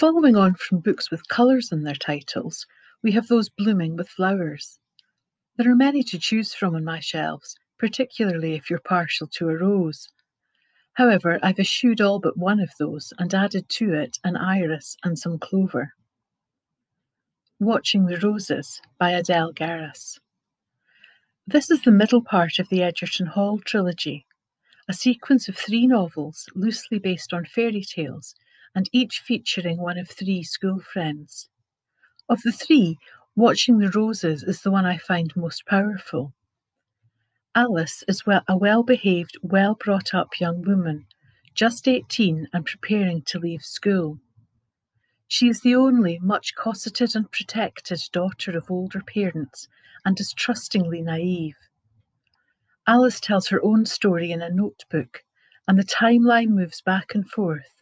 following 0.00 0.34
on 0.34 0.54
from 0.54 0.78
books 0.78 1.10
with 1.10 1.28
colours 1.28 1.70
in 1.70 1.82
their 1.82 1.94
titles, 1.94 2.66
we 3.02 3.12
have 3.12 3.28
those 3.28 3.50
blooming 3.50 3.98
with 3.98 4.08
flowers. 4.08 4.78
There 5.58 5.70
are 5.70 5.76
many 5.76 6.02
to 6.04 6.18
choose 6.18 6.54
from 6.54 6.74
on 6.74 6.86
my 6.86 7.00
shelves, 7.00 7.54
particularly 7.78 8.54
if 8.54 8.70
you're 8.70 8.80
partial 8.80 9.26
to 9.26 9.50
a 9.50 9.58
rose. 9.58 10.08
However, 10.94 11.38
I've 11.42 11.58
eschewed 11.58 12.00
all 12.00 12.18
but 12.18 12.38
one 12.38 12.60
of 12.60 12.70
those 12.78 13.12
and 13.18 13.34
added 13.34 13.68
to 13.68 13.92
it 13.92 14.16
an 14.24 14.38
iris 14.38 14.96
and 15.04 15.18
some 15.18 15.38
clover. 15.38 15.92
Watching 17.58 18.06
the 18.06 18.16
Roses 18.16 18.80
by 18.98 19.10
Adele 19.10 19.52
Geras. 19.52 20.18
This 21.46 21.70
is 21.70 21.82
the 21.82 21.90
middle 21.90 22.22
part 22.22 22.58
of 22.58 22.70
the 22.70 22.82
Egerton 22.82 23.26
Hall 23.26 23.58
trilogy, 23.58 24.24
a 24.88 24.94
sequence 24.94 25.46
of 25.46 25.58
three 25.58 25.86
novels 25.86 26.46
loosely 26.54 26.98
based 26.98 27.34
on 27.34 27.44
fairy 27.44 27.82
tales 27.82 28.34
and 28.74 28.88
each 28.92 29.20
featuring 29.20 29.78
one 29.78 29.98
of 29.98 30.08
three 30.08 30.42
school 30.42 30.80
friends. 30.80 31.48
Of 32.28 32.42
the 32.42 32.52
three, 32.52 32.98
Watching 33.36 33.78
the 33.78 33.90
Roses 33.90 34.42
is 34.42 34.62
the 34.62 34.70
one 34.70 34.84
I 34.84 34.98
find 34.98 35.34
most 35.36 35.64
powerful. 35.64 36.34
Alice 37.54 38.02
is 38.08 38.22
a 38.26 38.56
well 38.56 38.82
behaved, 38.82 39.38
well 39.40 39.76
brought 39.76 40.12
up 40.12 40.40
young 40.40 40.62
woman, 40.62 41.06
just 41.54 41.86
18 41.86 42.48
and 42.52 42.66
preparing 42.66 43.22
to 43.22 43.38
leave 43.38 43.62
school. 43.62 44.18
She 45.28 45.48
is 45.48 45.60
the 45.60 45.76
only 45.76 46.18
much 46.20 46.54
cosseted 46.56 47.14
and 47.14 47.30
protected 47.30 48.02
daughter 48.12 48.56
of 48.58 48.70
older 48.70 49.00
parents 49.00 49.68
and 50.04 50.18
is 50.18 50.32
trustingly 50.32 51.00
naive. 51.00 51.56
Alice 52.86 53.20
tells 53.20 53.46
her 53.48 53.64
own 53.64 53.86
story 53.86 54.32
in 54.32 54.42
a 54.42 54.50
notebook, 54.50 55.22
and 55.68 55.78
the 55.78 55.84
timeline 55.84 56.48
moves 56.48 56.80
back 56.80 57.14
and 57.14 57.30
forth, 57.30 57.79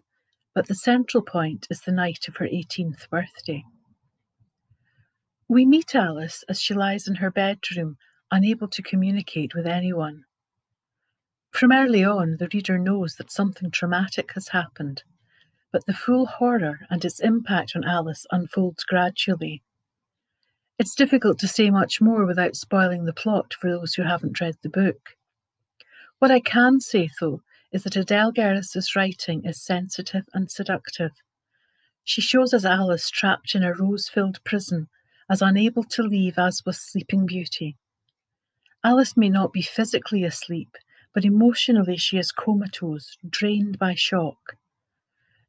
but 0.58 0.66
the 0.66 0.74
central 0.74 1.22
point 1.22 1.68
is 1.70 1.82
the 1.82 1.92
night 1.92 2.26
of 2.26 2.34
her 2.34 2.44
18th 2.44 3.08
birthday. 3.10 3.62
We 5.46 5.64
meet 5.64 5.94
Alice 5.94 6.42
as 6.48 6.60
she 6.60 6.74
lies 6.74 7.06
in 7.06 7.14
her 7.14 7.30
bedroom, 7.30 7.96
unable 8.32 8.66
to 8.66 8.82
communicate 8.82 9.54
with 9.54 9.68
anyone. 9.68 10.24
From 11.52 11.70
early 11.70 12.02
on, 12.02 12.38
the 12.40 12.48
reader 12.52 12.76
knows 12.76 13.14
that 13.18 13.30
something 13.30 13.70
traumatic 13.70 14.32
has 14.34 14.48
happened, 14.48 15.04
but 15.70 15.86
the 15.86 15.94
full 15.94 16.26
horror 16.26 16.80
and 16.90 17.04
its 17.04 17.20
impact 17.20 17.76
on 17.76 17.84
Alice 17.84 18.26
unfolds 18.32 18.82
gradually. 18.82 19.62
It's 20.76 20.96
difficult 20.96 21.38
to 21.38 21.46
say 21.46 21.70
much 21.70 22.00
more 22.00 22.26
without 22.26 22.56
spoiling 22.56 23.04
the 23.04 23.12
plot 23.12 23.54
for 23.54 23.70
those 23.70 23.94
who 23.94 24.02
haven't 24.02 24.40
read 24.40 24.56
the 24.64 24.70
book. 24.70 25.10
What 26.18 26.32
I 26.32 26.40
can 26.40 26.80
say, 26.80 27.10
though, 27.20 27.42
is 27.72 27.84
that 27.84 27.96
Adele 27.96 28.32
Geras's 28.32 28.96
writing 28.96 29.44
is 29.44 29.62
sensitive 29.62 30.24
and 30.32 30.50
seductive. 30.50 31.12
She 32.04 32.20
shows 32.20 32.54
us 32.54 32.64
Alice 32.64 33.10
trapped 33.10 33.54
in 33.54 33.62
a 33.62 33.74
rose 33.74 34.08
filled 34.08 34.42
prison 34.44 34.88
as 35.30 35.42
unable 35.42 35.84
to 35.84 36.02
leave 36.02 36.38
as 36.38 36.64
was 36.64 36.78
Sleeping 36.78 37.26
Beauty. 37.26 37.76
Alice 38.82 39.16
may 39.16 39.28
not 39.28 39.52
be 39.52 39.60
physically 39.60 40.24
asleep, 40.24 40.76
but 41.12 41.24
emotionally 41.24 41.96
she 41.96 42.16
is 42.16 42.32
comatose, 42.32 43.18
drained 43.28 43.78
by 43.78 43.94
shock. 43.94 44.56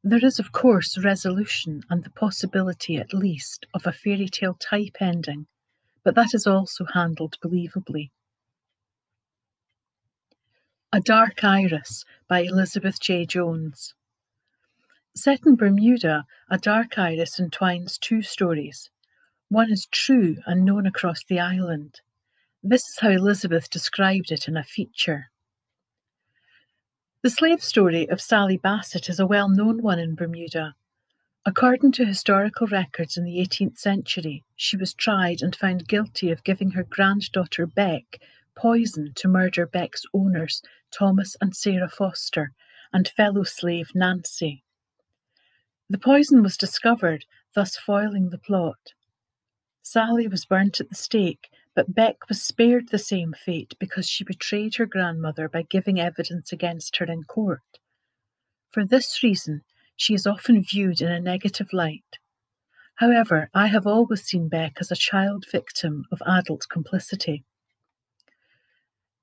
There 0.03 0.25
is, 0.25 0.39
of 0.39 0.51
course, 0.51 0.97
resolution 0.97 1.83
and 1.89 2.03
the 2.03 2.09
possibility, 2.09 2.97
at 2.97 3.13
least, 3.13 3.65
of 3.73 3.85
a 3.85 3.91
fairy 3.91 4.27
tale 4.27 4.55
type 4.55 4.97
ending, 4.99 5.45
but 6.03 6.15
that 6.15 6.33
is 6.33 6.47
also 6.47 6.85
handled 6.93 7.37
believably. 7.43 8.09
A 10.91 10.99
Dark 10.99 11.43
Iris 11.43 12.03
by 12.27 12.39
Elizabeth 12.39 12.99
J. 12.99 13.23
Jones. 13.23 13.93
Set 15.15 15.41
in 15.45 15.55
Bermuda, 15.55 16.25
A 16.49 16.57
Dark 16.57 16.97
Iris 16.97 17.39
entwines 17.39 17.99
two 17.99 18.23
stories 18.23 18.89
one 19.49 19.71
is 19.71 19.85
true 19.91 20.37
and 20.47 20.65
known 20.65 20.87
across 20.87 21.23
the 21.23 21.39
island. 21.39 22.01
This 22.63 22.87
is 22.87 22.97
how 22.99 23.09
Elizabeth 23.09 23.69
described 23.69 24.31
it 24.31 24.47
in 24.47 24.57
a 24.57 24.63
feature. 24.63 25.29
The 27.21 27.29
slave 27.29 27.61
story 27.61 28.09
of 28.09 28.19
Sally 28.19 28.57
Bassett 28.57 29.09
is 29.09 29.19
a 29.19 29.27
well 29.27 29.47
known 29.47 29.83
one 29.83 29.99
in 29.99 30.15
Bermuda. 30.15 30.73
According 31.45 31.91
to 31.93 32.05
historical 32.05 32.65
records 32.65 33.15
in 33.15 33.25
the 33.25 33.37
18th 33.37 33.77
century, 33.77 34.43
she 34.55 34.75
was 34.75 34.95
tried 34.95 35.43
and 35.43 35.55
found 35.55 35.87
guilty 35.87 36.31
of 36.31 36.43
giving 36.43 36.71
her 36.71 36.83
granddaughter 36.83 37.67
Beck 37.67 38.19
poison 38.59 39.13
to 39.15 39.27
murder 39.27 39.65
Beck's 39.65 40.03
owners, 40.13 40.61
Thomas 40.91 41.35
and 41.41 41.55
Sarah 41.55 41.89
Foster, 41.89 42.51
and 42.91 43.07
fellow 43.07 43.43
slave 43.43 43.91
Nancy. 43.93 44.63
The 45.89 45.97
poison 45.97 46.43
was 46.43 46.57
discovered, 46.57 47.25
thus 47.55 47.77
foiling 47.77 48.29
the 48.29 48.37
plot. 48.37 48.93
Sally 49.81 50.27
was 50.27 50.45
burnt 50.45 50.79
at 50.79 50.89
the 50.89 50.95
stake, 50.95 51.49
but 51.73 51.95
Beck 51.95 52.27
was 52.27 52.41
spared 52.41 52.89
the 52.89 52.99
same 52.99 53.33
fate 53.33 53.73
because 53.79 54.07
she 54.07 54.23
betrayed 54.23 54.75
her 54.75 54.85
grandmother 54.85 55.47
by 55.49 55.63
giving 55.63 55.99
evidence 55.99 56.51
against 56.51 56.97
her 56.97 57.05
in 57.05 57.23
court. 57.23 57.79
For 58.71 58.85
this 58.85 59.23
reason, 59.23 59.63
she 59.95 60.13
is 60.13 60.27
often 60.27 60.63
viewed 60.63 61.01
in 61.01 61.11
a 61.11 61.19
negative 61.19 61.73
light. 61.73 62.19
However, 62.95 63.49
I 63.53 63.67
have 63.67 63.87
always 63.87 64.23
seen 64.23 64.49
Beck 64.49 64.77
as 64.79 64.91
a 64.91 64.95
child 64.95 65.45
victim 65.49 66.05
of 66.11 66.21
adult 66.27 66.67
complicity. 66.69 67.45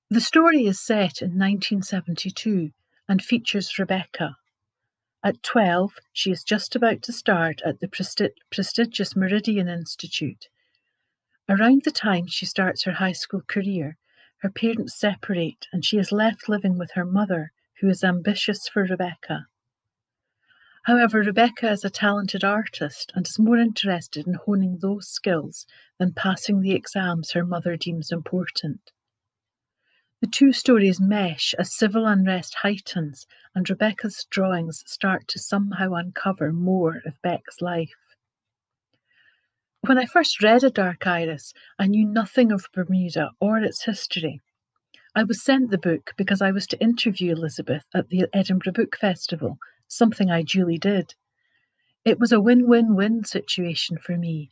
The 0.08 0.20
story 0.20 0.66
is 0.66 0.78
set 0.78 1.20
in 1.20 1.30
1972 1.30 2.70
and 3.08 3.20
features 3.20 3.76
Rebecca. 3.76 4.36
At 5.24 5.42
12, 5.42 5.94
she 6.12 6.30
is 6.30 6.44
just 6.44 6.76
about 6.76 7.02
to 7.02 7.12
start 7.12 7.60
at 7.64 7.80
the 7.80 7.88
presti- 7.88 8.30
prestigious 8.52 9.16
Meridian 9.16 9.68
Institute 9.68 10.46
Around 11.48 11.82
the 11.82 11.90
time 11.90 12.28
she 12.28 12.46
starts 12.46 12.84
her 12.84 12.92
high 12.92 13.14
school 13.14 13.42
career, 13.48 13.98
her 14.42 14.48
parents 14.48 14.94
separate 14.94 15.66
and 15.72 15.84
she 15.84 15.98
is 15.98 16.12
left 16.12 16.48
living 16.48 16.78
with 16.78 16.92
her 16.92 17.04
mother, 17.04 17.50
who 17.80 17.88
is 17.88 18.04
ambitious 18.04 18.68
for 18.68 18.84
Rebecca. 18.84 19.48
However, 20.84 21.18
Rebecca 21.18 21.68
is 21.72 21.84
a 21.84 21.90
talented 21.90 22.44
artist 22.44 23.10
and 23.16 23.26
is 23.26 23.40
more 23.40 23.58
interested 23.58 24.28
in 24.28 24.34
honing 24.34 24.78
those 24.78 25.08
skills 25.08 25.66
than 25.98 26.12
passing 26.12 26.60
the 26.60 26.74
exams 26.74 27.32
her 27.32 27.44
mother 27.44 27.76
deems 27.76 28.12
important. 28.12 28.92
The 30.26 30.32
two 30.32 30.53
stories 30.53 31.00
mesh 31.00 31.54
as 31.56 31.72
civil 31.72 32.04
unrest 32.04 32.56
heightens 32.56 33.28
and 33.54 33.70
Rebecca's 33.70 34.26
drawings 34.28 34.82
start 34.84 35.28
to 35.28 35.38
somehow 35.38 35.94
uncover 35.94 36.53
more 36.53 37.00
of 37.06 37.22
Beck's 37.22 37.60
life. 37.60 37.94
When 39.82 39.98
I 39.98 40.06
first 40.06 40.42
read 40.42 40.65
A 40.65 40.70
Dark 40.70 41.06
Iris, 41.06 41.54
I 41.78 41.86
knew 41.86 42.04
nothing 42.04 42.50
of 42.50 42.66
Bermuda 42.75 43.31
or 43.38 43.59
its 43.59 43.84
history. 43.84 44.41
I 45.15 45.22
was 45.22 45.44
sent 45.44 45.70
the 45.70 45.78
book 45.78 46.12
because 46.16 46.42
I 46.42 46.50
was 46.50 46.66
to 46.66 46.81
interview 46.81 47.31
Elizabeth 47.31 47.84
at 47.94 48.09
the 48.09 48.26
Edinburgh 48.32 48.72
Book 48.72 48.97
Festival, 48.97 49.59
something 49.86 50.28
I 50.28 50.42
duly 50.42 50.76
did. 50.76 51.15
It 52.04 52.19
was 52.19 52.32
a 52.32 52.41
win 52.41 52.66
win 52.66 52.97
win 52.97 53.22
situation 53.22 53.97
for 53.97 54.16
me. 54.16 54.50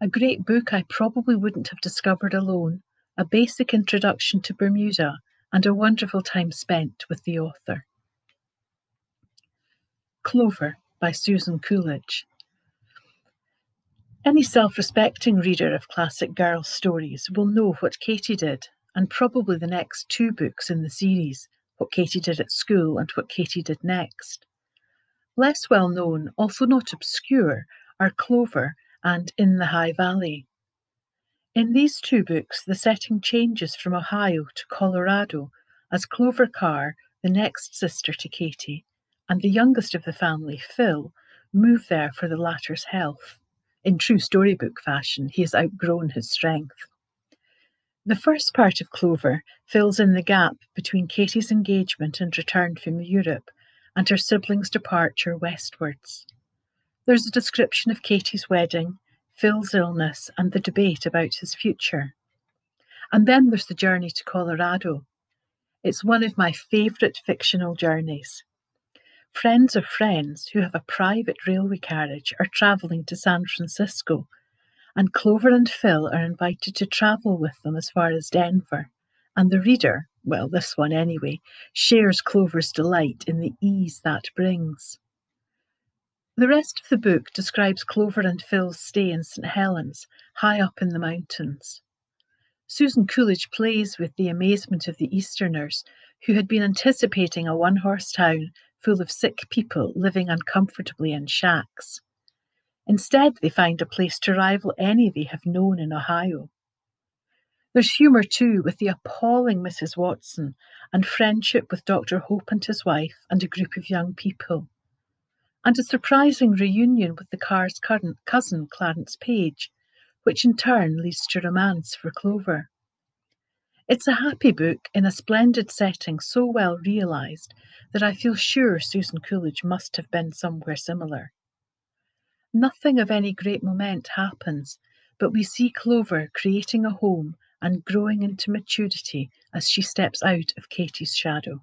A 0.00 0.06
great 0.06 0.46
book 0.46 0.72
I 0.72 0.84
probably 0.88 1.34
wouldn't 1.34 1.70
have 1.70 1.80
discovered 1.80 2.32
alone, 2.32 2.84
a 3.16 3.24
basic 3.24 3.74
introduction 3.74 4.40
to 4.42 4.54
Bermuda, 4.54 5.18
and 5.52 5.66
a 5.66 5.74
wonderful 5.74 6.22
time 6.22 6.52
spent 6.52 7.04
with 7.08 7.24
the 7.24 7.38
author. 7.38 7.84
Clover 10.22 10.76
by 11.00 11.12
Susan 11.12 11.58
Coolidge. 11.58 12.26
Any 14.24 14.42
self 14.42 14.76
respecting 14.76 15.36
reader 15.36 15.74
of 15.74 15.88
classic 15.88 16.34
girl 16.34 16.62
stories 16.62 17.28
will 17.34 17.46
know 17.46 17.72
what 17.80 18.00
Katy 18.00 18.36
did, 18.36 18.68
and 18.94 19.08
probably 19.08 19.56
the 19.56 19.66
next 19.66 20.08
two 20.08 20.30
books 20.30 20.68
in 20.68 20.82
the 20.82 20.90
series 20.90 21.48
What 21.78 21.90
Katy 21.90 22.20
Did 22.20 22.38
at 22.38 22.52
School 22.52 22.98
and 22.98 23.10
What 23.14 23.30
Katy 23.30 23.62
Did 23.62 23.82
Next. 23.82 24.44
Less 25.36 25.70
well 25.70 25.88
known, 25.88 26.32
although 26.36 26.66
not 26.66 26.92
obscure, 26.92 27.64
are 27.98 28.10
Clover 28.10 28.74
and 29.02 29.32
In 29.38 29.56
the 29.56 29.66
High 29.66 29.92
Valley. 29.92 30.46
In 31.52 31.72
these 31.72 32.00
two 32.00 32.22
books, 32.22 32.62
the 32.64 32.76
setting 32.76 33.20
changes 33.20 33.74
from 33.74 33.92
Ohio 33.92 34.46
to 34.54 34.64
Colorado 34.68 35.50
as 35.90 36.06
Clover 36.06 36.46
Carr, 36.46 36.94
the 37.24 37.28
next 37.28 37.76
sister 37.76 38.12
to 38.12 38.28
Katy, 38.28 38.84
and 39.28 39.40
the 39.40 39.50
youngest 39.50 39.96
of 39.96 40.04
the 40.04 40.12
family, 40.12 40.58
Phil, 40.58 41.12
move 41.52 41.86
there 41.88 42.12
for 42.12 42.28
the 42.28 42.36
latter's 42.36 42.84
health. 42.84 43.38
In 43.82 43.98
true 43.98 44.20
storybook 44.20 44.80
fashion, 44.80 45.28
he 45.28 45.42
has 45.42 45.54
outgrown 45.54 46.10
his 46.10 46.30
strength. 46.30 46.86
The 48.06 48.14
first 48.14 48.54
part 48.54 48.80
of 48.80 48.90
Clover 48.90 49.42
fills 49.66 49.98
in 49.98 50.14
the 50.14 50.22
gap 50.22 50.56
between 50.74 51.08
Katy's 51.08 51.50
engagement 51.50 52.20
and 52.20 52.36
return 52.38 52.76
from 52.76 53.00
Europe 53.00 53.50
and 53.96 54.08
her 54.08 54.16
siblings' 54.16 54.70
departure 54.70 55.36
westwards. 55.36 56.26
There's 57.06 57.26
a 57.26 57.32
description 57.32 57.90
of 57.90 58.02
Katy's 58.02 58.48
wedding, 58.48 58.98
Phil's 59.40 59.72
illness, 59.72 60.28
and 60.36 60.52
the 60.52 60.60
debate 60.60 61.06
about 61.06 61.36
his 61.36 61.54
future. 61.54 62.14
And 63.10 63.26
then 63.26 63.48
there's 63.48 63.64
the 63.64 63.74
journey 63.74 64.10
to 64.10 64.24
Colorado. 64.24 65.06
It's 65.82 66.04
one 66.04 66.22
of 66.22 66.36
my 66.36 66.52
favourite 66.52 67.16
fictional 67.24 67.74
journeys. 67.74 68.44
friends 69.32 69.76
of 69.76 69.86
friends 69.86 70.48
who 70.48 70.60
have 70.60 70.74
a 70.74 70.84
private 70.86 71.38
railway 71.46 71.78
carriage 71.78 72.34
are 72.38 72.48
travelling 72.52 73.04
to 73.06 73.16
San 73.16 73.44
Francisco, 73.46 74.28
and 74.94 75.14
Clover 75.14 75.48
and 75.48 75.70
Phil 75.70 76.08
are 76.12 76.22
invited 76.22 76.74
to 76.76 76.84
travel 76.84 77.38
with 77.38 77.62
them 77.62 77.76
as 77.76 77.88
far 77.88 78.12
as 78.12 78.28
Denver. 78.28 78.90
And 79.36 79.50
the 79.50 79.62
reader, 79.62 80.08
well, 80.22 80.50
this 80.50 80.76
one 80.76 80.92
anyway, 80.92 81.40
shares 81.72 82.20
Clover's 82.20 82.72
delight 82.72 83.24
in 83.26 83.40
the 83.40 83.54
ease 83.62 84.02
that 84.04 84.24
brings. 84.36 84.98
The 86.36 86.48
rest 86.48 86.80
of 86.80 86.88
the 86.88 86.96
book 86.96 87.30
describes 87.34 87.84
Clover 87.84 88.22
and 88.22 88.40
Phil's 88.40 88.80
stay 88.80 89.10
in 89.10 89.24
St. 89.24 89.46
Helens, 89.46 90.06
high 90.36 90.60
up 90.60 90.80
in 90.80 90.90
the 90.90 90.98
mountains. 90.98 91.82
Susan 92.66 93.06
Coolidge 93.06 93.50
plays 93.50 93.98
with 93.98 94.14
the 94.16 94.28
amazement 94.28 94.86
of 94.86 94.96
the 94.96 95.14
Easterners, 95.14 95.84
who 96.26 96.34
had 96.34 96.46
been 96.46 96.62
anticipating 96.62 97.48
a 97.48 97.56
one 97.56 97.76
horse 97.76 98.12
town 98.12 98.52
full 98.78 99.02
of 99.02 99.10
sick 99.10 99.40
people 99.50 99.92
living 99.96 100.28
uncomfortably 100.28 101.12
in 101.12 101.26
shacks. 101.26 102.00
Instead, 102.86 103.38
they 103.42 103.48
find 103.48 103.82
a 103.82 103.86
place 103.86 104.18
to 104.20 104.32
rival 104.32 104.72
any 104.78 105.10
they 105.10 105.24
have 105.24 105.44
known 105.44 105.78
in 105.78 105.92
Ohio. 105.92 106.48
There's 107.72 107.94
humour 107.94 108.22
too 108.22 108.62
with 108.64 108.78
the 108.78 108.88
appalling 108.88 109.62
Mrs. 109.62 109.96
Watson 109.96 110.54
and 110.92 111.06
friendship 111.06 111.70
with 111.70 111.84
Dr. 111.84 112.20
Hope 112.20 112.50
and 112.50 112.64
his 112.64 112.84
wife 112.84 113.26
and 113.28 113.42
a 113.42 113.48
group 113.48 113.76
of 113.76 113.90
young 113.90 114.14
people. 114.14 114.68
And 115.64 115.78
a 115.78 115.82
surprising 115.82 116.52
reunion 116.52 117.16
with 117.16 117.28
the 117.30 117.36
Carrs' 117.36 117.80
cousin, 117.80 118.66
Clarence 118.70 119.16
Page, 119.16 119.70
which 120.22 120.44
in 120.44 120.56
turn 120.56 120.96
leads 121.02 121.26
to 121.28 121.40
romance 121.40 121.94
for 121.94 122.10
Clover. 122.10 122.70
It's 123.88 124.06
a 124.06 124.14
happy 124.14 124.52
book 124.52 124.88
in 124.94 125.04
a 125.04 125.10
splendid 125.10 125.70
setting 125.70 126.20
so 126.20 126.46
well 126.46 126.78
realised 126.78 127.52
that 127.92 128.02
I 128.02 128.14
feel 128.14 128.36
sure 128.36 128.78
Susan 128.78 129.18
Coolidge 129.18 129.64
must 129.64 129.96
have 129.96 130.10
been 130.10 130.32
somewhere 130.32 130.76
similar. 130.76 131.32
Nothing 132.54 132.98
of 132.98 133.10
any 133.10 133.32
great 133.32 133.62
moment 133.62 134.08
happens, 134.14 134.78
but 135.18 135.32
we 135.32 135.42
see 135.42 135.70
Clover 135.70 136.30
creating 136.34 136.86
a 136.86 136.90
home 136.90 137.36
and 137.60 137.84
growing 137.84 138.22
into 138.22 138.50
maturity 138.50 139.28
as 139.52 139.68
she 139.68 139.82
steps 139.82 140.22
out 140.22 140.52
of 140.56 140.68
Katy's 140.68 141.14
shadow. 141.14 141.60